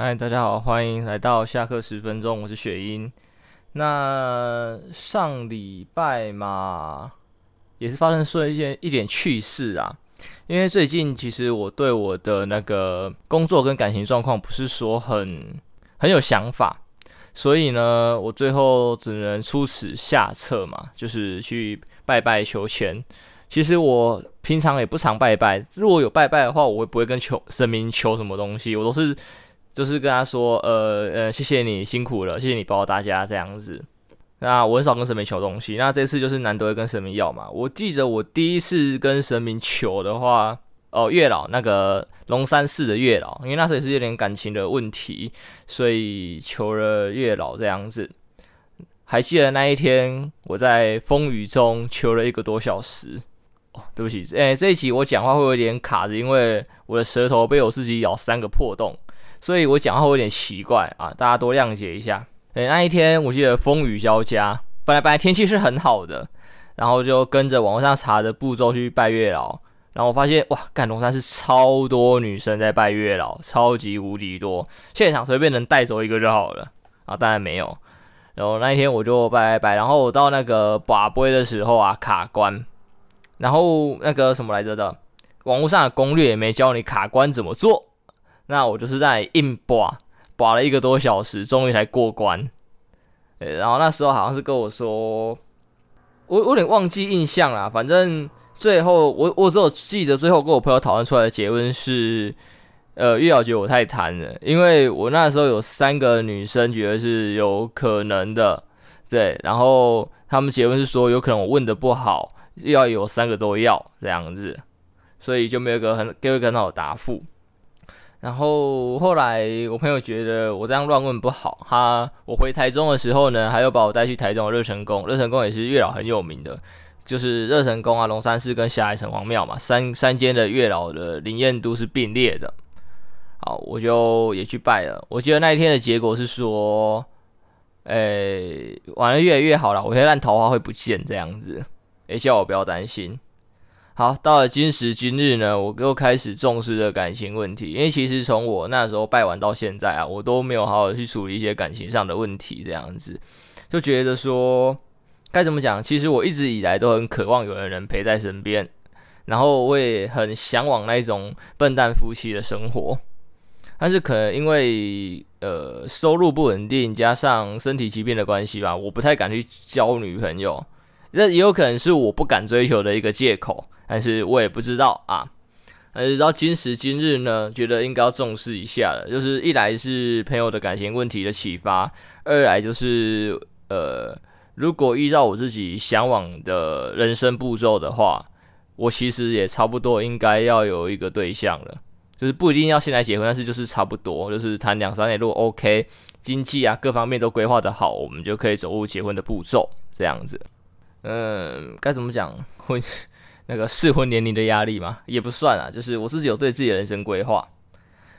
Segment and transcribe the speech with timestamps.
[0.00, 3.12] 嗨，大家好，欢迎来到下课十分钟，我是雪英。
[3.72, 7.10] 那上礼拜嘛，
[7.78, 9.92] 也是发生说一件一点趣事啊。
[10.46, 15.44] 因为最近其实我对我的那个工作跟感情状况不是说很
[15.96, 16.80] 很有想法，
[17.34, 23.04] 所以呢，我最后只能出此下策嘛，就是去拜拜求签。
[23.48, 29.16] 其实我平常也不常拜拜，如果有拜拜的话，我也不会跟求神明求什么东西，我都是。
[29.78, 33.80] 就是跟他说，呃呃，谢谢你辛苦了，谢谢你帮大家这样子。
[34.40, 37.48] 那我很少跟神明求东西，那这次就是难得跟神明要嘛。
[37.48, 40.58] 我记得我第一次跟神明求的话，
[40.90, 45.30] 哦，月老那个龙山寺的月老，因为那时候也是有点感情的问题，
[45.68, 48.10] 所以求了月老这样子。
[49.04, 53.16] 还记得那一天我在风雨中求了一个多小时。
[53.74, 58.98] 哦，对不起，诶，这一集我讲话会有点卡着，因为我的舌头被我自己咬三个破洞。
[59.40, 62.26] 所以我讲话有点奇怪啊，大家多谅解一下。
[62.54, 66.28] 诶，那一天我记得风雨交加，本来本来天气是很好的，
[66.74, 69.58] 然后就跟着网络上查的步骤去拜月老，
[69.92, 76.66] 然后我发现哇，干龙山是超多女生在拜月老，超级无敌多，现场随便能带走一个就好了
[77.04, 77.76] 啊，当然没有。
[78.34, 82.64] 然后那一天我就拜拜拜，然后我到那个把杯的时候啊，卡关，
[83.38, 84.96] 然后那个什么来着的，
[85.44, 87.87] 网络上的攻略也没教你卡关怎么做。
[88.48, 89.96] 那我就是在硬拔，
[90.36, 92.50] 拔了一个多小时，终于才过关。
[93.38, 95.38] 对，然后那时候好像是跟我说，
[96.26, 97.70] 我我有点忘记印象啦。
[97.70, 102.34] 反正最后我我只有记得最后跟我朋友讨论出来的结论是，
[102.94, 108.60] 呃，月老觉得我太贪了，因为我那时候有三个女生觉得是有可能的，
[109.08, 114.58] 对，然后他们结论是说有可能我问的不好，要有三个都要这样子，
[115.20, 117.22] 所以就没有一个很给我一个很好的答复。
[118.20, 126.58] 然后后来我朋友觉得我这样乱问不好，他我回台中的时候呢，还有把我带去台中的热成宫，热成宫也是月老很有名的，
[127.06, 132.52] 就是热成宫啊、龙山寺跟霞海城隍庙嘛，三三间的月老的灵验度是并列的。
[133.40, 135.06] 好，我就也去拜了。
[135.08, 137.04] 我记得那一天的结果是说，
[137.84, 141.64] 诶，玩的越来越好了，我现在烂桃花会不见这样子，
[142.08, 143.16] 诶，叫我不要担心。
[143.98, 153.20] 好，到了今时今日呢，我又开始重视这感情问题，因为其实从我那时候拜完到现在啊，我都没有好好去处理一些感情上的问题，这样子。
[153.68, 154.78] 就觉得说
[155.32, 158.68] 该怎么讲，其实我一直以来都很渴望有人能陪在身边，
[159.24, 162.96] 然后我也很向往那种笨蛋夫妻的生活，
[163.80, 170.64] 但是可能因为呃收入不稳定，加上身体疾病的关系吧，我不太敢去交女朋友，
[171.12, 173.68] 这也有可能是我不敢追求的一个借口。
[173.88, 175.26] 但是我也不知道啊，
[175.92, 179.08] 但是到今时今日呢，觉得应该要重视一下了。
[179.10, 181.90] 就是一来是朋友的感情问题的启发，
[182.24, 184.16] 二来就是呃，
[184.54, 188.24] 如果依照我自己向往的人生步骤的话，
[188.76, 191.78] 我其实也差不多应该要有一个对象了。
[192.16, 195.86] 就是不一定要现在结婚，但是就是差不多，就是谈两三年，如果 OK，
[196.20, 200.40] 经济啊各方面都规划的好，我们就可以走入结婚的步骤，这样子。
[201.02, 202.82] 嗯，该怎么讲婚？
[203.50, 207.48] 那个适婚年龄的压力嘛，也不算啊，就是我自己有对自己的人生规划。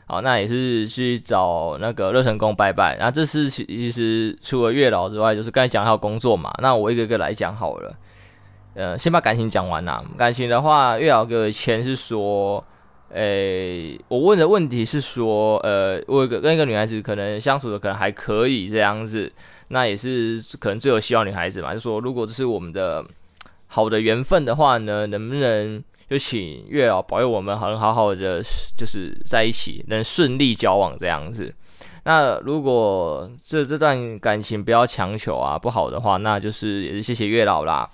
[0.07, 2.97] 好，那也是去找那个热成功拜拜。
[2.97, 6.51] 然后这次其其实除了月老之外，就是刚才讲到工作嘛。
[6.63, 7.95] 那我一个个来讲好了。
[8.73, 10.03] 呃，先把感情讲完啦。
[10.17, 12.65] 感情的话，月老给我的签是说，
[13.09, 19.31] 诶、我问的问题是说，呃，我一个跟一个女孩子可能相处的可能还可以这样子。
[19.67, 23.05] 那也是可能最有希望女孩子嘛，就说如果这是我们的。
[23.71, 28.41] 好的缘分的话呢，能不能就请月老保佑我们很好好的，
[28.75, 31.53] 就是在一起，能顺利交往这样子。
[32.03, 37.87] 那如果这这段感情不要强求啊，不好的话，那就是也是谢谢月老啦。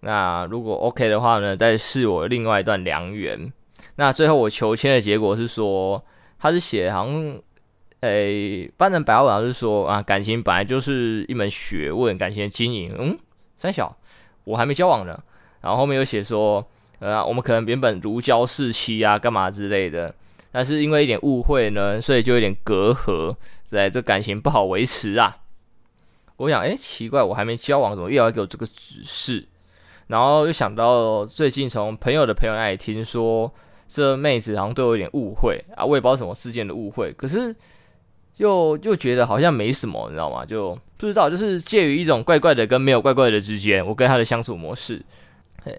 [0.00, 3.52] 那如果 OK 的话呢，再试我另外一段良缘。
[3.96, 6.02] 那最后我求签的结果是说，
[6.38, 7.38] 他是写好像，
[8.00, 13.18] 诶、欸，班人白话文老师说啊，感情本来就是一门学问，感情经营，嗯，
[13.56, 13.94] 三小。
[14.48, 15.22] 我还没交往呢，
[15.60, 16.66] 然后后面又写说，
[17.00, 20.14] 呃，我们可能原本如胶似漆啊，干嘛之类的，
[20.50, 25.36] 但是因为一点误会呢，所以就有点隔阂，在，这感情不好维持啊。
[26.38, 29.46] 我想，诶，奇怪，我还没交往，怎么又要给我这个指示？
[30.06, 33.52] 然后又想到最近从朋友的朋友那里听说，
[33.86, 37.54] 这妹子好像对我有点误会啊，我也不知道什么事件的误会，可是。
[38.38, 40.46] 就就觉得好像没什么，你知道吗？
[40.46, 45.04] 就不知道，就是介于一种怪怪的跟没有怪怪的之间，我跟他的相处模式。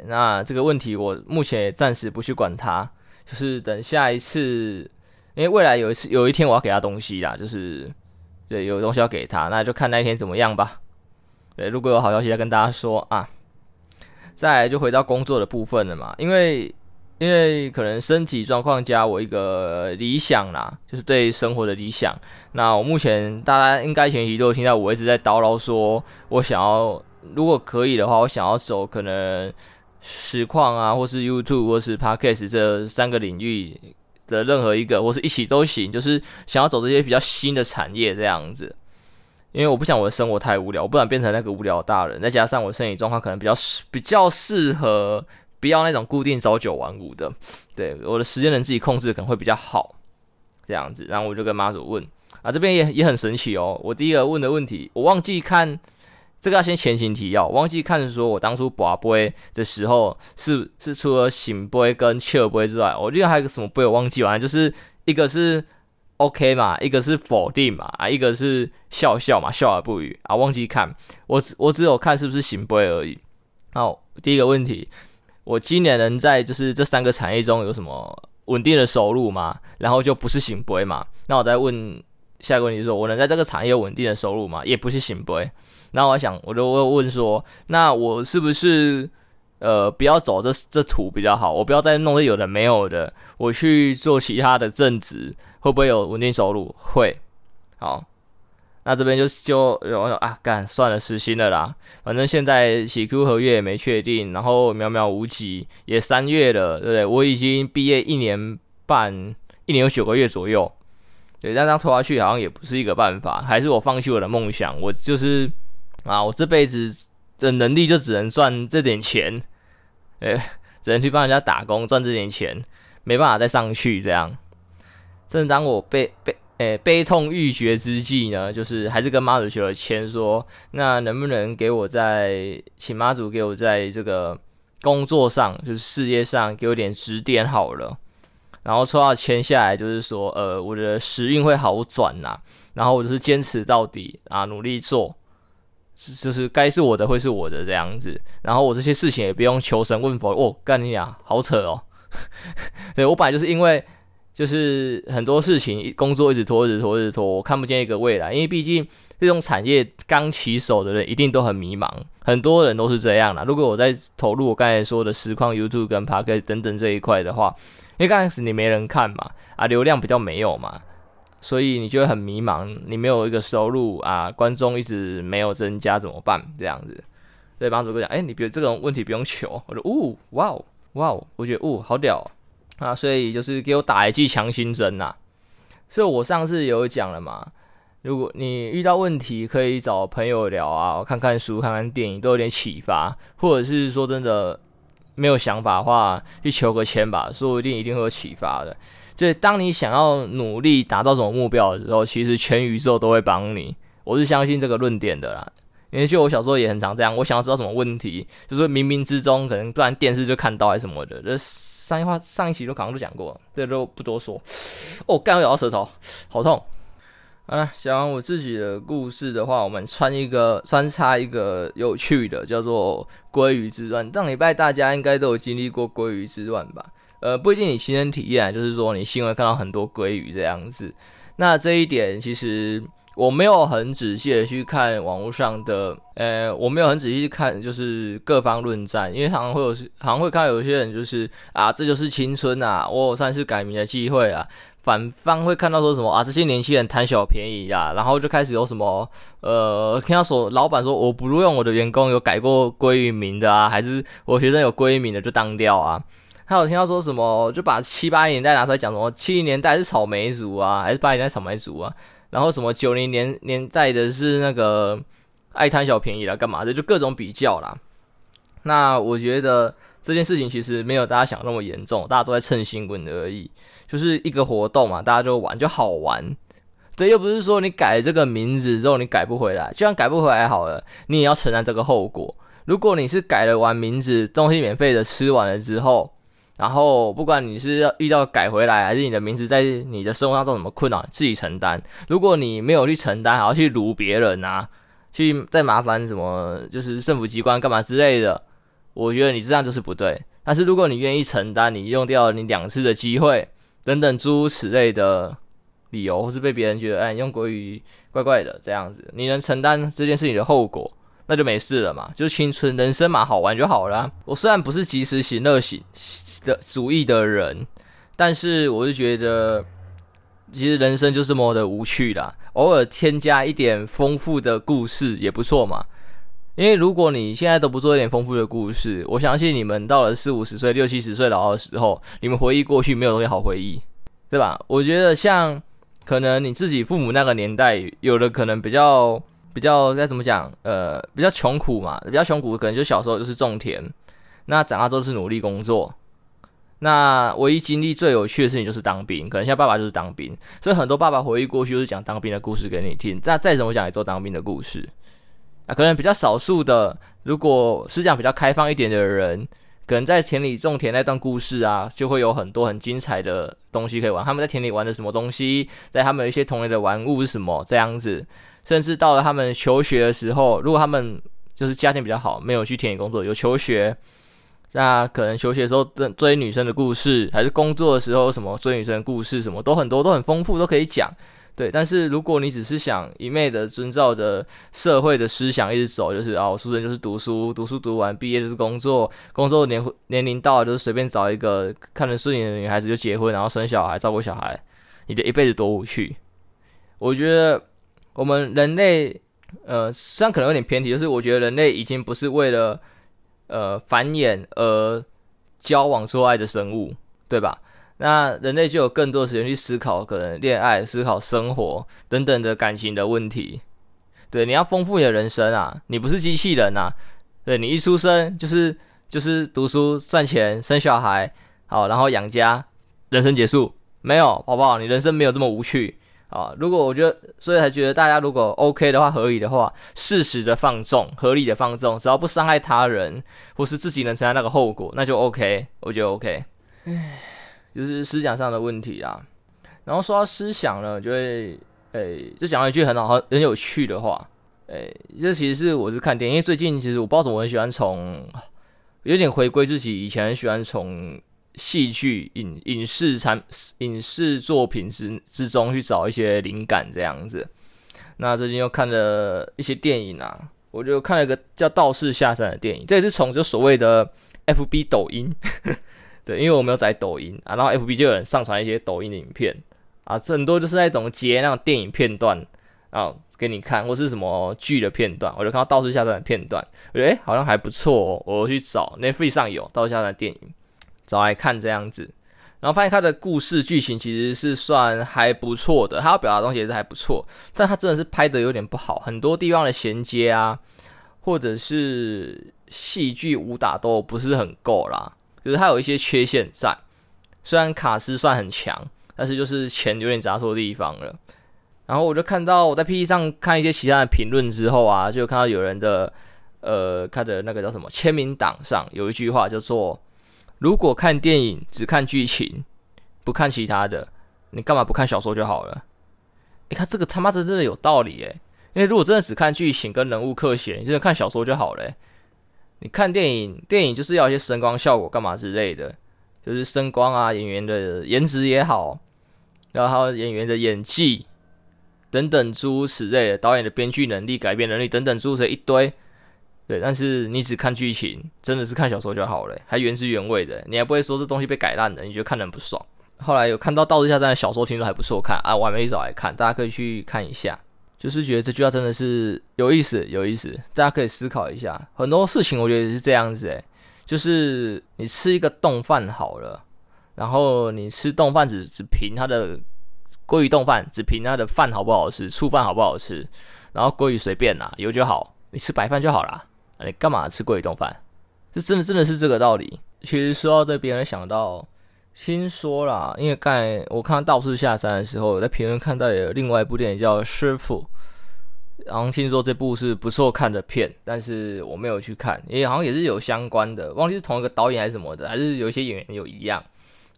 [0.07, 2.87] 那这个问题我目前也暂时不去管它，
[3.25, 4.89] 就是等下一次，
[5.35, 7.89] 因为未来有一次有一天我要给他东西啦，就是
[8.47, 10.81] 对有东西要给他，那就看那一天怎么样吧。
[11.55, 13.29] 对，如果有好消息再跟大家说啊。
[14.35, 16.73] 再来就回到工作的部分了嘛，因为
[17.19, 22.17] 因为可能身体状况加我一个理想啦，就是对生活的理想。
[22.53, 27.01] 那我目前大家应该前期都听到我一直在叨唠说，我想要
[27.35, 29.53] 如果可以的话，我想要走可能
[30.01, 33.77] 实况啊，或是 YouTube 或是 Podcast 这三个领域
[34.25, 38.73] 的任何一个，或是一起都行，就是想要走这些比较新的产业这样子。
[39.51, 42.21] 因为我不想我的生活太无聊，我不想变成那个无聊大人。
[42.21, 43.53] 再加上我身体状况可能比较
[43.89, 45.25] 比较适合
[45.59, 47.31] 不要那种固定朝九晚五的，
[47.75, 49.95] 对，我的时间能自己控制可能会比较好，
[50.65, 51.05] 这样子。
[51.09, 52.05] 然后我就跟妈祖问
[52.41, 53.79] 啊，这边也也很神奇哦。
[53.83, 55.79] 我第一个问的问题，我忘记看
[56.41, 64.73] 这个要先前情提要，忘记看说我当初跋杯的时候是是除了圣杯跟切杯之外，我记得还有个什么杯我忘记完，就是
[65.05, 65.63] 一个是。
[66.19, 70.93] OK 嘛，一个是否定嘛，啊，一个是笑笑嘛，笑而不语啊，忘记看，
[71.27, 73.17] 我只我只有看是不是圣杯而已。
[73.73, 74.89] 好，第一个问题，
[75.43, 79.59] 我今年能在就是这三个产业中有什么稳定的收入吗？
[79.77, 81.05] 然后就不是圣杯嘛。
[81.27, 82.01] 那我再问
[82.39, 84.63] 下一个问题，就是说我能在这个产业稳定的收入吗？
[84.65, 85.49] 也不是行杯。
[85.91, 89.09] 那我想，我就会问说，那我是不是
[89.59, 91.51] 呃不要走这这图比较好？
[91.51, 95.35] 我不要再弄这有的没有的，我去做其他的正职。
[95.61, 96.73] 会不会有稳定收入？
[96.77, 97.19] 会，
[97.79, 98.01] 好，
[98.83, 101.75] 那这边就就有啊，干算了，死心了啦。
[102.03, 107.05] 反正现在喜 Q 合约也没确定，然后渺渺无几，也三月了，对不对？
[107.05, 109.13] 我已经毕业一年半，
[109.65, 110.71] 一年有九个月左右，
[111.39, 114.79] 对，但这样拖下去好像也不是一个办法，还是我放弃我的梦想。
[114.81, 115.51] 我就是
[116.05, 116.95] 啊，我这辈子
[117.37, 119.41] 的能力就只能赚这点钱，
[120.21, 120.41] 诶，
[120.81, 122.63] 只能去帮人家打工赚这点钱，
[123.03, 124.35] 没办法再上去这样。
[125.27, 134.37] 正当我被被诶、悲痛欲绝之际呢，就是还是跟妈祖求了签，说那能不能给我在请妈祖给我在这个
[134.81, 137.97] 工作上，就是事业上给我点指点好了。
[138.63, 142.37] 然后抽到签下来，就是说呃我的时运会好转呐，
[142.73, 145.15] 然后我就是坚持到底啊，努力做，
[145.95, 148.21] 就是该是我的会是我的这样子。
[148.41, 151.83] 然后我这些事情也不用求神问佛哦，干你俩好扯哦。
[152.93, 153.81] 对我本来就是因为。
[154.39, 158.31] 就是很多事情，工作一直拖，一直拖，一直拖，我看不见一个未来。
[158.31, 158.87] 因为毕竟
[159.19, 161.91] 这种产业刚起手的人一定都很迷茫，
[162.21, 163.43] 很多人都是这样啦。
[163.45, 167.53] 如果我在投入我刚才说的实况、YouTube 跟 Podcast 等等这一块的话，
[167.97, 170.79] 因为刚开始你没人看嘛，啊，流量比较没有嘛，
[171.41, 176.41] 所以你就会很迷茫，你没有一个收入啊，观众一直没有增加怎么办？
[176.57, 177.03] 这样子，
[177.57, 179.61] 所以帮主哥讲，哎、欸，你别这种问题不用求。
[179.67, 180.63] 我说，呜，哇哦，
[180.93, 182.25] 哇哦，我觉得，呜，好屌。
[182.79, 185.13] 啊，所以就是给我打一剂强心针呐。
[185.89, 187.45] 所以我上次有讲了嘛，
[188.03, 193.17] 如果你遇到问题，可以找朋友聊啊，看看书、看看电影，都有点启发。
[193.37, 194.59] 或者是说真的
[195.15, 198.77] 没有想法的话，去求个签吧，说不定一定会有启发的。
[199.15, 203.75] 所以当你想要努力达到什么目标的时候，其实全宇宙都会帮你。
[204.03, 205.51] 我是相信这个论点的啦，
[205.89, 211.68] 因为就我小时候也很常这样，我想要知道什么问题，就是冥冥之中可能突然电视就看到还是什么的，就是。
[211.89, 214.39] 上一话上一期都可能都讲过，这都不多说。
[215.07, 215.89] 哦，刚刚咬到舌头，
[216.27, 216.61] 好痛。
[217.47, 224.07] 好了，讲完我自己的故事的话，我们穿一个穿插一个有趣的，叫做鲑鱼之乱。
[224.13, 226.85] 上礼拜大家应该都有经历过鲑鱼之乱吧？
[227.21, 230.93] 呃，不一定你亲身体验，就是说你新闻看到很多鲑鱼这样子。
[231.37, 232.83] 那这一点其实。
[233.15, 244.47] 我没有很仔细的去看网络上的，呃，我没有很仔细去看，就是各方论战，因为常常会有，常常会看到有些人就是啊，这就是青春啊，我有算是改名的机会啊。
[244.81, 249.07] 反方会看到说什么啊，这些年轻人贪小便宜、啊，然后就开始有什么，
[249.41, 256.01] 呃，听到说老板说我不录用我的员工有改过归于名的啊，还是我学生有归于名的就当掉啊。
[256.45, 261.93] 还有听到说什么，就把七八年代拿出来讲什么，七零年代是草莓族啊，还是八零年代草莓族啊？
[262.29, 264.99] 然后什么九零年年代的是那个
[265.53, 266.73] 爱贪小便宜啦，干嘛的？
[266.73, 267.77] 就各种比较啦。
[268.63, 273.49] 那我觉得这件事情其实没有大家想那么严重，大家都在蹭新闻而已。
[273.87, 276.23] 就是一个活动嘛，大家就玩就好玩。
[276.95, 282.35] 对，又不是说你改这个名字之后你改不回来，就算改不回来好了，你也要承担这个后果。
[282.65, 286.13] 如果你是改了完名字，东西免费的吃完了之后。
[286.59, 291.81] 然后，不管你是要遇到改回来，还是你的名字在你的生活当中什么困扰，自己承担。
[292.09, 294.67] 如果你没有去承担，还要去辱别人啊，
[295.13, 298.43] 去再麻烦什么，就是政府机关干嘛之类的，
[298.93, 300.21] 我觉得你这样就是不对。
[300.43, 303.47] 但是如果你愿意承担，你用掉你两次的机会，
[303.85, 305.33] 等等诸如此类的
[305.91, 310.91] 理由，或是被别人觉得哎，用国语怪怪的这样子，你能承担这件事情的后果，
[311.31, 314.11] 那就没事了嘛，就青春人生嘛，好玩就好了。
[314.25, 315.79] 我虽然不是及时行乐型
[316.43, 317.67] 的主义的人，
[318.15, 319.63] 但是我是觉得，
[320.51, 325.85] 其实人生就是这么的无趣啦，偶尔添加一点丰富的故事也不错嘛。
[326.55, 333.79] 因为如果你现在都不做一点丰富的故事，我相信你们到了四五十岁、六七十岁老的时候，你们回忆过去没有东西好回忆，
[334.31, 334.59] 对吧？
[334.65, 335.61] 我觉得像
[336.03, 339.21] 可能你自己父母那个年代，有的可能比较
[339.53, 340.51] 比较该怎么讲？
[340.63, 343.83] 呃，比较穷苦嘛，比较穷苦，可能就小时候就是种田，
[344.45, 345.93] 那长大之后是努力工作，
[346.79, 354.87] 那唯一经历最有趣的事情就是当兵，可能像爸爸就是当兵，所以很多爸爸回忆过去就是讲当兵的故事给你听，那再怎么讲也做当兵的故事。
[355.65, 359.47] 啊，可能比较少数的，如果思想比较开放一点的人，
[359.85, 364.25] 可能在田里种田那段故事啊，就会有很多很精彩的东西可以玩。
[364.25, 368.25] 他们在田里玩的什么东西，在他们一些童年的玩物是什么这样子，
[368.69, 371.19] 甚至到了他们求学的时候，如果他们
[371.55, 373.97] 就是家庭比较好，没有去田野工作，有求学，
[374.73, 375.83] 那可能求学的时候
[376.15, 381.11] 追女生的故事，还是工作的时候什么追女生的故事，什么都很多，都很丰富，都可以讲。
[381.55, 394.63] 对，但是如果你只是想一昧的遵照着社会的思想一直走，就是啊，我出生就是读书，读书读完毕业就是工作，工作年年龄到了就是随便找一个看着顺眼的女孩子就结婚，然后生小孩，照顾小孩，
[395.07, 396.15] 你的一辈子多无趣。
[396.99, 397.61] 我觉得
[398.19, 399.21] 我们人类，
[399.65, 402.77] 呃，虽然可能有点偏题，就是我觉得人类已经不是为了
[403.47, 405.01] 呃繁衍而
[405.61, 406.93] 交往做爱的生物，
[407.29, 407.61] 对吧？
[407.95, 413.61] 那人类就有更多时间去思考可能恋爱、思考生活等等的感情的问题。
[414.29, 415.81] 对，你要丰富你的人生啊！
[415.87, 416.91] 你不是机器人啊！
[417.45, 421.33] 对，你一出生就是就是读书、赚钱、生小孩，
[421.67, 422.65] 好，然后养家，
[423.07, 423.73] 人生结束。
[424.01, 424.77] 没有，宝宝？
[424.77, 425.97] 你人生没有这么无趣
[426.29, 426.53] 啊！
[426.57, 433.21] 如果我觉得，所以才觉得大家如果 OK 的话，合理的话，适时的放纵，合理的放纵，只要不伤害他人
[433.55, 435.67] 或是自己能承担那个后果，那就 OK。
[435.81, 436.45] 我觉得 OK。
[436.85, 437.19] 唉。
[437.71, 439.21] 就是思想上的问题啦，
[439.85, 441.57] 然后说到思想呢，就会
[441.91, 444.27] 诶、欸，就讲了一句很好、很有趣的话，
[444.65, 448.27] 诶、欸，这其实是我是看电影，因为最近其实我不知道怎么，我很喜欢从
[449.03, 451.17] 有点回归自己以前很喜欢从
[451.55, 453.43] 戏剧、影影视产、
[453.79, 457.47] 影视作品之之中去找一些灵感这样子。
[458.17, 464.09] 那最近又看了一些电影啊，我就看了一个叫《道士下山》的电影，这也是从就所谓的
[464.45, 465.33] FB 抖音。
[466.25, 469.55] 对，因为我没有在抖音啊，然后 FB 就有人上传一些抖音的影片
[470.03, 472.45] 啊，这很多就是那种截那种电影片段
[472.91, 476.63] 啊给你看，或是什么剧的片段，我就看到道士下山的片段，
[476.93, 480.53] 我觉得诶好像还不错哦，我去找 Netflix 上有道士下山的电影，
[481.09, 482.07] 找来看这样子，
[482.59, 487.25] 然后发现他的故事剧情其实是算还不错的，他要表达的东西也是还不错，
[487.55, 490.59] 但他真的是拍得有点不好，很多地方的衔接啊，
[491.21, 495.11] 或者是戏剧武打都不是很够啦。
[495.43, 496.77] 就是他有一些缺陷在，
[497.43, 501.15] 虽然卡司算很强，但是就是钱有点砸错地方了。
[501.87, 506.13] 然后我就看到我在 pt 上看一些其他的评论之后啊，就看到有人的
[506.61, 509.99] 呃，他的那个叫什么签名档上有一句话叫做
[510.59, 512.63] ：“如果看电影只看剧情，
[513.23, 514.07] 不看其他的，
[514.51, 515.85] 你干嘛不看小说就好了？”
[516.69, 518.39] 你看这个他妈的真的有道理诶，
[518.73, 521.91] 因为如果真的只看剧情跟人物刻写，你真的看小说就好了。
[522.79, 525.95] 你看电影，电影就是要一些声光效果干嘛之类的，
[526.45, 528.99] 就是声光啊，演员的颜值也好，
[529.71, 531.25] 然后还有演员的演技
[532.11, 535.91] 等等诸如此类的，导演的编剧能力、改编能力等等诸如此一堆。
[536.69, 542.79] 对，但是你只看剧情，真的是看小说就好了，还原汁原味的，你还不会说这东西被改烂的，你觉得看得很不爽。
[543.17, 547.59] 后来有看到《道士下山》的小说，听说还不错看啊，我还没找来看，大家可以去看一下。
[547.97, 551.89] 就是觉得这句话真的是有意思，有意思，大家可以思考一下。
[551.95, 553.63] 很多事情我觉得是这样子，诶，
[554.05, 556.63] 就是你吃一个冻饭好了，
[557.15, 559.59] 然后你吃冻饭只只凭它的
[560.27, 563.27] 鲑鱼冻饭，只凭它的饭好不好吃，醋饭好不好吃，
[563.73, 566.45] 然后鲑鱼随便啦，有就好，你吃白饭就好啦，
[566.85, 567.95] 你干嘛吃过一顿饭？
[568.53, 569.79] 这真的真的是这个道理。
[570.01, 571.67] 其实说到这边，人想到。
[572.21, 577.81] 听说啦，因为刚才我看道士下山的时候，在评论看到有另外一部电影叫《师傅》，
[578.85, 586.61] 然后听说这部是不错看的片，但是我没有去看，因为好像也是有相关的，忘记是同一个导演还是什么的，还是有一些演员有一样，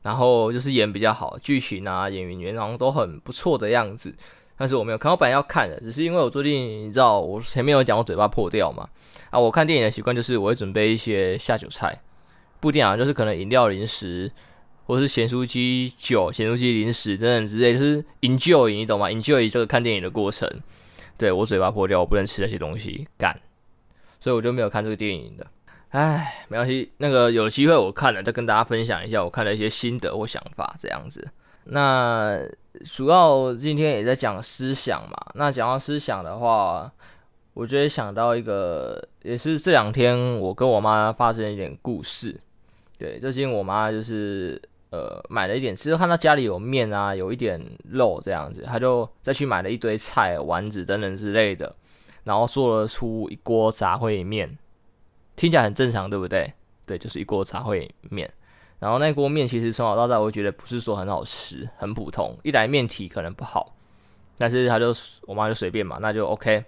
[0.04, 4.14] 然后就是演比较好，剧情啊、演员员好像都很不错的样子，
[4.56, 8.88] 但是我没有看，我本来要看的，只是因为我最近你知道，我前面有讲我嘴巴破掉嘛，
[9.32, 12.00] 啊，我看电影的习惯就是我会准备一些下酒菜，
[12.60, 14.32] 不一定啊，就是可能饮料、零食。
[14.88, 20.50] 或是咸酥鸡酒、咸酥鸡零食等等之类，就是 enjoy，你懂吗？enjoy 这个看电影的过程。
[21.18, 23.40] 对，我嘴巴破掉，我不能吃那些东西，干，
[24.20, 25.48] 所以我就没有看这个电影的。
[25.90, 31.26] 唉，没关系，那个有机会我看了再跟大家分享一下我看了一些心得或想法这样子。
[31.66, 32.40] 那
[32.84, 36.92] 主要今天也在讲思想嘛，那讲到思想的话，
[37.54, 42.40] 我觉得想到一个，也是这两天我跟我妈发生一点故事。
[42.98, 44.62] 对，最近我妈就是。
[44.92, 47.58] 呃，买了一点，其实看到家里有面啊，有一点
[47.92, 51.74] 肉这样子，她就再去买了一堆菜、丸子等等之类的，
[52.26, 54.58] 然后做了出一锅杂烩面，
[55.38, 56.52] 听起来很正常，对不对？
[56.86, 58.30] 对，就是一锅杂烩面。
[58.80, 62.38] 然后那锅面其实从小到大，我觉得不是说很好吃，很普通。
[62.44, 63.74] 一来面体可能不好，
[64.38, 66.66] 但是她就我妈就随便嘛，那就 OK。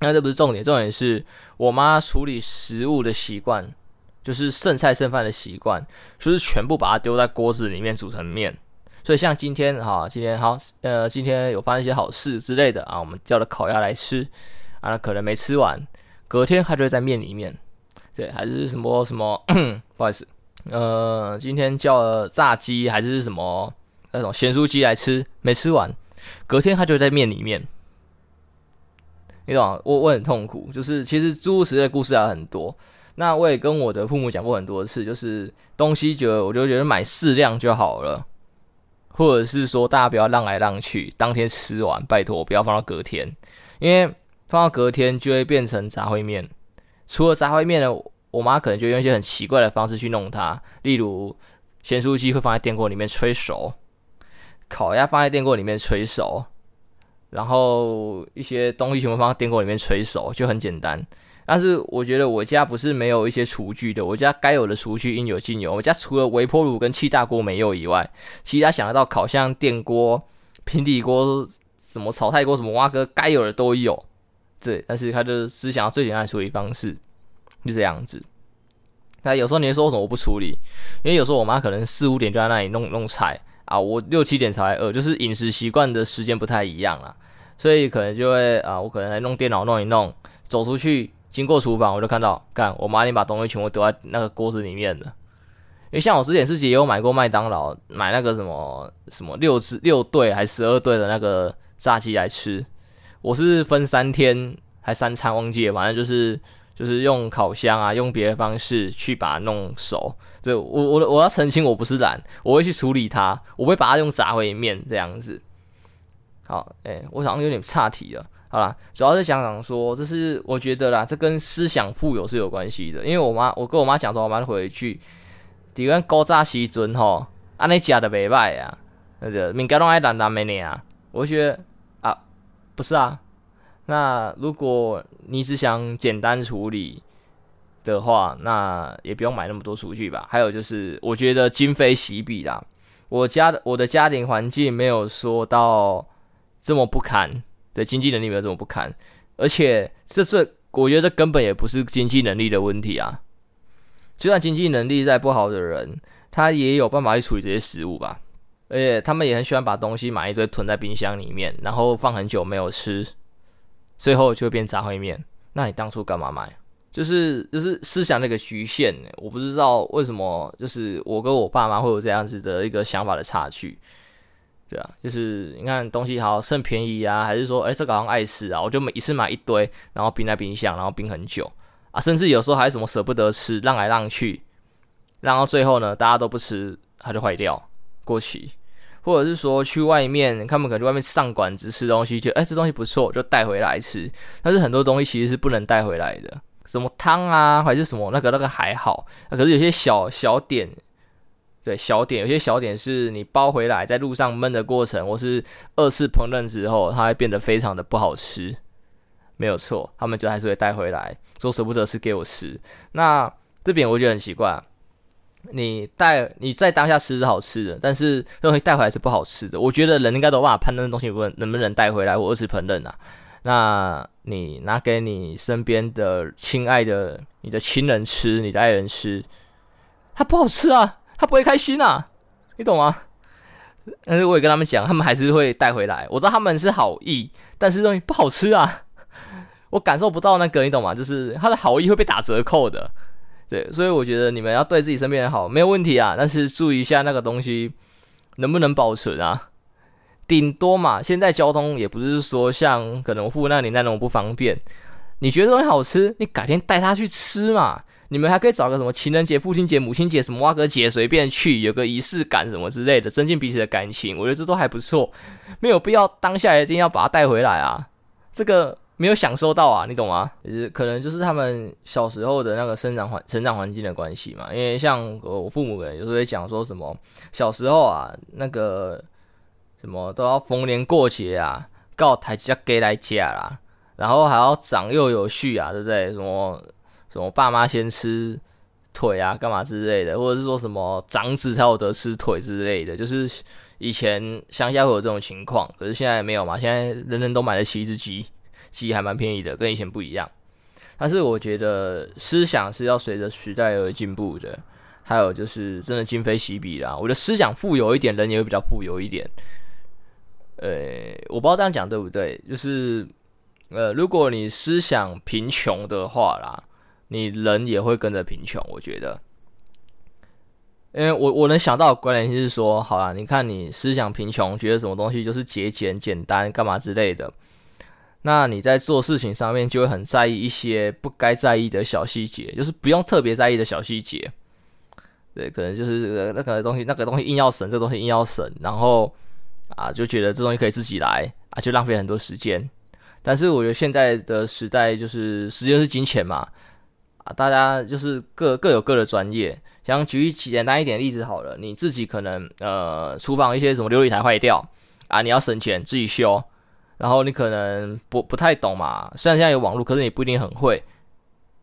[0.00, 1.24] 那这不是重点，重点是
[1.56, 3.72] 我妈处理食物的习惯。
[4.22, 5.84] 就是剩菜剩饭的习惯，
[6.18, 8.54] 就是全部把它丢在锅子里面煮成面。
[9.02, 14.28] 所以像今天哈，今天好，呃，今天有发生一些好事之类的啊，我们叫了烤鸭来吃
[14.82, 15.80] 啊，可能没吃完，
[16.28, 17.56] 隔天它就会在面里面。
[18.14, 19.42] 对，还是什么什么，
[19.96, 20.28] 不好意思，
[20.70, 23.72] 呃，今天叫了炸鸡还是什么
[24.12, 25.90] 那种咸酥鸡来吃，没吃完，
[26.46, 27.66] 隔天它就会在面里面。
[29.50, 29.80] 你懂吗？
[29.84, 32.72] 我我很痛苦，就是其实诸如此类的故事还很多。
[33.16, 38.24] 那我也跟我的父母讲过很多次，就是东西觉得我就觉得买适量就好了，
[39.08, 43.36] 或者是说大家不要浪来浪去，当天吃完，拜托不要放到隔天，
[43.80, 44.06] 因为
[44.48, 46.48] 放到隔天就会变成杂烩面。
[47.08, 47.92] 除了杂烩面呢，
[48.30, 51.36] 我妈可能就用一些很奇怪的方式去弄它，例如
[51.82, 53.74] 咸酥鸡会放在电锅里面催熟，
[54.68, 56.44] 烤鸭放在电锅里面催熟，
[57.30, 61.04] 然后一些东西全部放在电锅里面催熟，就很简单。
[61.46, 65.74] 但是我觉得我家不是没有一些厨具的，我家该有的厨具应有尽有。
[65.74, 68.08] 我家除了微波炉跟气炸锅没有以外，
[68.44, 70.22] 其他想得到烤箱、电锅、
[70.64, 71.48] 平底锅、
[71.84, 74.04] 什么炒菜锅、什么蛙哥，该有的都有。
[74.60, 76.96] 对，但是他就只想要最简单的处理方式，
[77.64, 78.22] 就这样子。
[79.22, 80.56] 那有时候你会说为什么我不处理？
[81.02, 87.16] 因为有时候我妈可能四五点就在那里弄弄菜啊，我六七点才饿，就是饮食习惯的时间不太一样啊，
[87.60, 90.10] 所以可能就会啊，我可能来弄电脑弄一弄，
[90.48, 91.12] 走出去。
[91.28, 95.04] 经过厨房，我就看到，干，我妈已经把东西全部丢在那个锅子里面了。
[95.04, 102.64] 因为像我之前自己也有买过麦当劳，买那个什么什么六只六对还是十二对的那个炸鸡来吃。
[103.20, 106.40] 我是分三天还三餐忘记了，反正就是
[106.74, 110.12] 就是用烤箱啊，用别的方式去把它弄熟。
[110.42, 115.40] 对，我我我要澄清，我不是懒，我会去处理它，我会把它用杂烩面这样子。
[116.50, 118.26] 好，诶、我好像有点岔题了。
[118.48, 123.04] 好啦，主要是想讲说，这是我觉得啦，这跟思想富有是有关系的。
[123.04, 124.98] 因为我妈，我跟我妈讲说，我妈回去，
[125.72, 127.24] 底下高炸时阵吼，
[127.56, 128.76] 安尼食的袂歹啊，
[129.20, 130.80] 那个敏感拢爱烂烂的呢。
[131.12, 131.60] 我觉得
[132.00, 132.18] 啊，
[132.74, 133.20] 不是啊。
[133.86, 137.00] 那如果你只想简单处理
[137.84, 140.26] 的话，那也不用买那么多厨具吧。
[140.28, 142.60] 还有就是，我觉得今非昔比啦。
[143.08, 146.04] 我家的我的家庭环境没有说到
[146.62, 147.42] 这么不堪。
[147.72, 148.92] 对，经济能力没有这么不堪，
[149.36, 153.20] 而且这这，我觉得这根本也不是经济能力的问题啊。
[154.18, 158.20] 就算经济能力再不好的人，他也有办法去处理这些食物吧。
[158.68, 163.06] 而且他们也很喜欢把东西买一堆囤在冰箱里面，然后放很久没有吃，
[163.98, 165.24] 最后就会变杂烩面。
[165.54, 166.56] 那你当初干嘛买？
[166.92, 173.78] 就是就是思想那个局限，我不知道为什么，就是我跟我爸妈会有这样子的一个想法的差距。
[174.70, 181.50] 对啊，就是你看东西好趁便宜啊，还是说，哎，这个好像爱吃啊，我就每一次买一堆，然后冰在冰箱，然后冰很久
[181.90, 184.40] 啊，甚至有时候还什么舍不得吃，让来让去，
[185.22, 187.60] 让到最后呢，大家都不吃，它就坏掉
[188.04, 188.52] 过期，
[189.00, 194.08] 或者是说去外面，他们可能去外面上馆子吃东西，就哎这东西不错，就带回来吃，
[194.40, 200.70] 但是很多东西其实是不能带回来的，什么汤啊，还是什么那个那个还好，可是有些小小点。
[201.62, 205.44] 对，小点，有些小点是你包回来，在路上焖的过程，或是
[205.76, 208.56] 二次烹饪之后，它会变得非常的不好吃，
[209.36, 212.58] 没有错，他们就还是会带回来，说舍不得吃给我吃。
[212.92, 213.30] 那
[213.62, 214.58] 这边我觉得很奇怪，
[215.50, 219.60] 你带你在当下吃是好吃的，但是东西带回来是不好吃的。
[219.60, 222.98] 我觉得人应该都有办法判断东西不能不能带回来或二次烹饪啊。
[223.42, 229.22] 那你拿给你身边的亲爱的、你的亲人吃，你的爱人吃，
[230.14, 230.99] 它不好吃啊。
[231.20, 232.08] 他不会开心啊，
[232.56, 232.96] 你懂吗？
[234.06, 236.06] 但是我也跟他们讲，他们还是会带回来。
[236.08, 238.84] 我知道他们是好意，但是东西不好吃啊，
[239.68, 240.94] 我感受不到那个，你懂吗？
[240.94, 242.90] 就是他的好意会被打折扣的。
[243.50, 246.14] 对，所以我觉得你们要对自己身边人好，没有问题啊。
[246.16, 247.70] 但是注意一下那个东西
[248.36, 249.50] 能不能保存啊？
[250.26, 254.56] 顶多嘛，现在交通也不是说像可能我父母那年代那么不方便。
[255.18, 257.82] 你觉得东西好吃，你改天带他去吃嘛。
[258.10, 264.18] 你们还可以找个什么情人节、父亲节、母亲节，什么挖个节随便去，有个仪式感什么之类的，增进彼此的感情。
[264.18, 265.10] 我觉得这都还不错，
[265.60, 267.88] 没有必要当下一定要把它带回来啊。
[268.30, 270.30] 这个没有享受到啊，你懂吗？
[270.44, 274.54] 就是可能就是他们小时候的那个生长环成长环境的关系嘛。
[274.54, 276.96] 因为像我父母可能有时候会讲说什么
[277.32, 279.02] 小时候啊，那个。
[279.80, 283.58] 什么都要逢年过节啊，告台家给来家啦，
[283.96, 286.12] 然后还要长幼有序啊，对不对？
[286.12, 286.62] 什么
[287.12, 288.38] 什么爸妈先吃
[288.92, 293.28] 腿啊，干嘛之类的，或者是说什么长子才有得吃腿之类的，就是
[293.78, 298.26] 以前乡下会有这种情况，可是现在没有嘛，现在人人都买得起一只鸡，
[298.70, 300.30] 鸡还蛮便宜的，跟以前不一样。
[300.98, 304.58] 但是我觉得思想是要随着时代而进步的，
[305.02, 309.28] 还有就是真的今非昔比啦，我的思想富有一点，人也会比较富有一点。
[310.56, 310.70] 呃，
[311.28, 313.08] 我不知道这样讲对不对，就是，
[313.70, 316.62] 呃，如果你思想贫穷的话啦，
[317.10, 318.60] 你人也会跟着贫穷。
[318.68, 319.20] 我觉得，
[320.94, 327.32] 因为我我能想到的关联就是说，好啦，你看你思想贫穷，觉得什么东西就是节俭、简单、干嘛之类的，
[328.22, 334.32] 那你在做事情上面就会很在意一些不该在意的小细节，就是不用特别在意的小细节。
[335.34, 339.14] 对，可能就是那个东西，那个东西硬要省，这东西硬要省，然后。
[339.76, 342.68] 啊，就觉得这东西可以自己来啊，就浪费很多时间。
[343.22, 346.44] 但是我觉得现在的时代就是时间是金钱嘛，
[347.24, 349.60] 啊，大家就是各各有各的专业。
[349.82, 354.64] 想举一简单一点例子好了，你自己可能呃厨房一些什么琉璃台坏掉
[355.08, 356.42] 啊，你要省钱自己修，
[356.98, 360.84] 然后你可能不不太懂嘛，虽然现在有网络，可是你不一定很会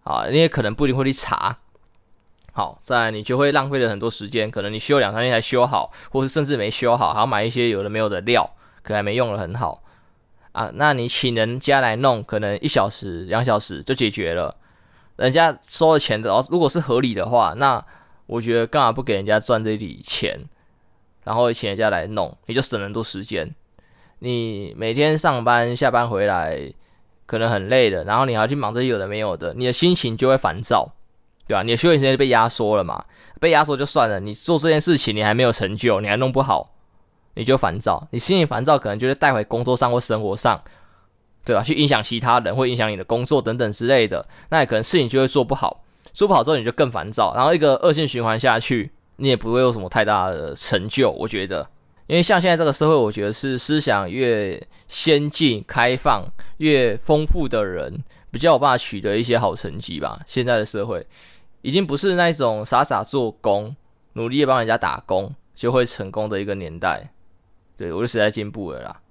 [0.04, 1.58] 啊，你也可能不一定会去查。
[2.52, 8.50] 好，再来你就会浪费了很多时间，可能你修两三天才修好，或是甚至没修好，还要买一些有的没有的料，
[8.82, 9.84] 可能还没用的很好
[10.54, 10.72] 啊。
[10.74, 14.56] 那你请人家来弄，可能一小时、两小时就解决了，
[15.18, 17.84] 人家收了钱的，如果是合理的话，那
[18.26, 20.40] 我觉得干嘛不给人家赚这笔钱，
[21.24, 23.54] 然后请人家来弄，你就省了很多时间。
[24.20, 26.74] 你每天上班下班回来
[27.26, 30.94] 可能很累的，然后你还要去忙这些有的没有的，你的心情就会烦躁。
[31.48, 31.64] 对吧？
[31.64, 33.06] 你的休息时间被压缩了嘛？
[33.40, 36.74] 被压缩就算了，你做这件事情你还没有成就，你还弄不好，
[37.36, 38.06] 你就烦躁。
[38.12, 40.62] 你心里烦躁，可能就会带回工作上或生活上，
[41.48, 41.64] 对吧？
[41.64, 44.28] 去影响其他人，会影响你的工作等等之类的。
[44.50, 45.82] 那也可能事情就会做不好，
[46.14, 51.10] 做不好之后你就更烦躁，然后一个恶性循环下去，你也不会有什么太大的成就。
[51.10, 51.66] 我觉得，
[52.08, 56.26] 因为像现在这个社会，我觉得是思想越先进、开放、
[56.58, 60.20] 越丰富的人，比较有办法取得一些好成绩吧。
[60.28, 61.08] 现在的社会。
[61.64, 63.76] 已经不是那种傻傻做工、
[64.14, 67.12] 努力帮人家打工就会成功的一个年代，
[67.76, 69.02] 对，我就时代进步了啦。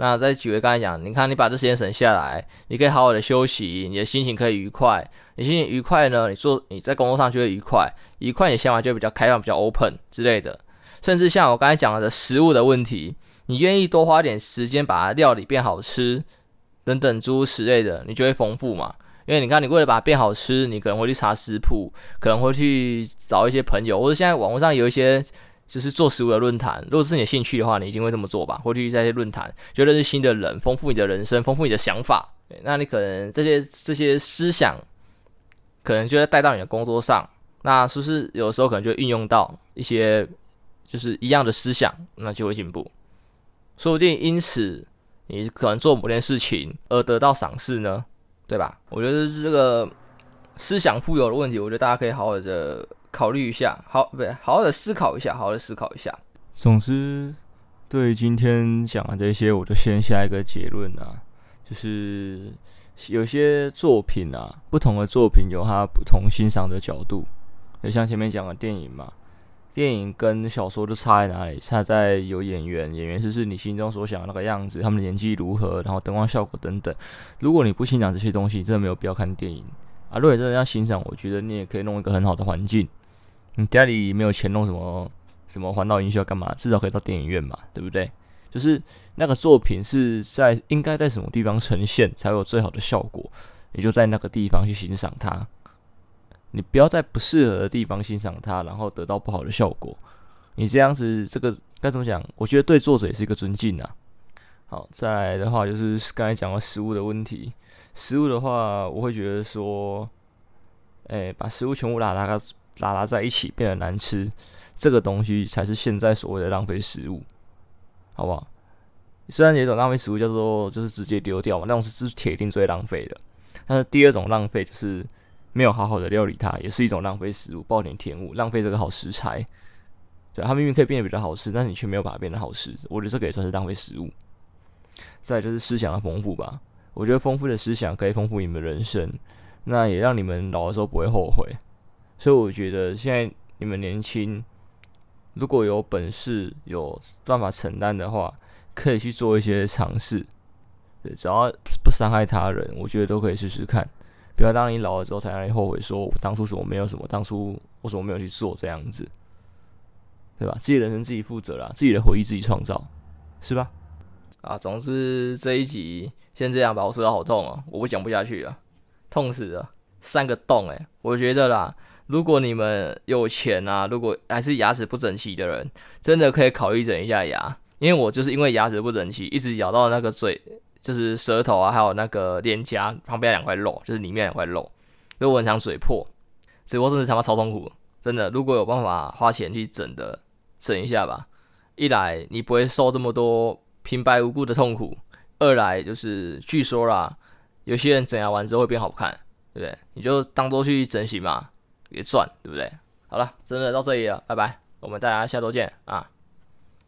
[0.00, 5.06] 那再举个刚才讲，你看你把这时间省下来，你可以好好的休息，你的心情可以愉快。
[5.34, 7.86] 你心情愉快呢，你做你在工作上就会愉快，
[8.18, 10.58] 愉快你想法就会比较开放、比较 open 之类的。
[11.02, 16.24] 甚至像我刚才讲的食物的问题，你愿意多花点时间把它料理变好吃，
[16.82, 18.94] 等等诸如此类的，你就会丰富嘛。
[19.26, 25.22] 因为你看，你为了把它变好吃，你可能会去查食谱，可能会去找一些朋友，或者现在网络上有一些
[25.70, 26.84] 就是做食物的论坛。
[26.90, 28.60] 如果是你的兴趣的话，你一定会这么做吧？
[28.64, 32.28] 或者去这些论坛，就认识新的人，丰富你的人生，丰富你的想法。
[32.64, 34.76] 那你可能这些这些思想，
[35.84, 37.24] 可能就会带到你的工作上。
[37.62, 40.26] 那是不是有时候可能就运用到一些
[40.88, 42.90] 就是一样的思想，那就会进步。
[43.78, 44.84] 说不定因此
[45.28, 48.04] 你可能做某件事情而得到赏识呢？
[48.48, 48.76] 对吧？
[48.88, 49.88] 我觉得这个
[50.56, 56.16] 思想富有的问题，我觉得大家可以好好的考虑一下，好，不对，好好的思考一下，好好的思考一下。
[56.54, 57.34] 总之，
[57.88, 61.22] 对今天讲的这些，我就先下一个结论啊，
[61.64, 62.52] 就是
[63.08, 67.24] 有些作品啊，不同的作品有它不同欣赏的角度，
[67.82, 69.12] 就像前面讲的电影嘛。
[69.72, 71.56] 电影跟小说都差在哪里？
[71.60, 76.92] 差在有演员，演员就是你心中所想的那个样子，他们的演技如何，然后灯光效果等等。
[77.38, 79.62] 如果你不欣赏这些东西，真的没有必要看电影
[80.10, 80.18] 啊。
[80.18, 82.86] 如果你真的要欣赏，我觉得你也可以弄一个很好的环境。
[83.60, 85.10] 你家里没有钱弄什么
[85.46, 86.54] 什么环绕音效干嘛？
[86.54, 88.10] 至少可以到电影院嘛，对不对？
[88.50, 88.80] 就是
[89.16, 93.30] 那个作品是在应该在什么地方呈现才有最好的效果，
[93.72, 95.46] 你就在那个地方去欣赏它。
[96.52, 99.96] 你不要在不适合的地方欣赏它，然后得到不好的效果。
[100.56, 102.20] 你这样子，这个该怎么讲？
[102.34, 103.94] 我觉得对作者也是一个尊敬啊。
[104.66, 107.52] 好，再来的话就是刚才讲到食物的问题。
[107.94, 110.08] 食物的话，我会觉得说，
[111.08, 112.40] 诶，把食物全部拉拉个
[112.80, 114.30] 拉拉在一起变得难吃，
[114.74, 117.22] 这个东西才是现在所谓的浪费食物，
[118.14, 118.46] 好不好？
[119.28, 123.16] 虽然有一种浪费食物叫做就是直接丢掉嘛，那种是是铁定最浪费的。
[123.66, 125.06] 但是第二种浪费就是
[125.52, 129.46] 没有好好的料理它，也是一种浪费食物，暴殄天物，浪费这个好食材。
[130.34, 134.08] 对，它明明可以变得比较好吃，但是你却没有把它变得好吃，我觉得这个也算是浪费食物。
[135.22, 136.60] 再就是思想的丰富吧，
[136.94, 139.12] 我觉得丰富的思想可以丰富你们人生，
[139.64, 141.52] 那也让你们老的时候不会后悔。
[142.20, 144.44] 所以我觉得现在你们年轻，
[145.32, 148.32] 如果有本事、有办法承担的话，
[148.74, 150.26] 可以去做一些尝试。
[151.02, 151.50] 对，只要
[151.82, 153.88] 不伤害他人，我觉得都可以试试看。
[154.36, 159.08] 不要当你老了之后才让你后悔，说我当初什么没有什么，当初为什么没有去做这样子，
[160.38, 160.54] 对吧？
[160.60, 162.84] 自己人生自己负责啦，自己的回忆自己创造，
[163.40, 163.70] 是吧？
[164.42, 168.58] 啊，总之这一集先这样吧，我舌头好痛啊，我不讲不下去了，
[169.08, 169.70] 痛死了，
[170.02, 171.74] 三个洞诶、我觉得啦，
[172.10, 175.70] 如果你们有钱啊，如果还是牙齿不整齐的人，
[176.02, 180.40] 真的可以考虑整一下牙，因为我就是因为牙齿不整齐，一直咬到那个嘴，
[180.80, 184.62] 就是舌头啊，还有那个脸颊旁边两块肉，就是里面两块肉，
[185.18, 186.04] 所以我很常嘴破，
[186.66, 187.70] 嘴破真的他妈超痛苦，
[188.02, 190.18] 真的，如果有办法花钱去整的，
[190.58, 191.28] 整一下吧，
[191.76, 193.60] 一来你不会受这么多。
[193.82, 194.94] 平白无故的痛苦，
[195.38, 197.16] 二来就是据说啦，
[197.64, 199.10] 有些人整牙完之后会变好看，
[199.54, 199.78] 对不对？
[199.94, 201.48] 你就当做去整形嘛，
[201.90, 202.70] 别赚，对不对？
[203.08, 206.08] 好了，真的到这里了，拜拜，我们大家下周见啊。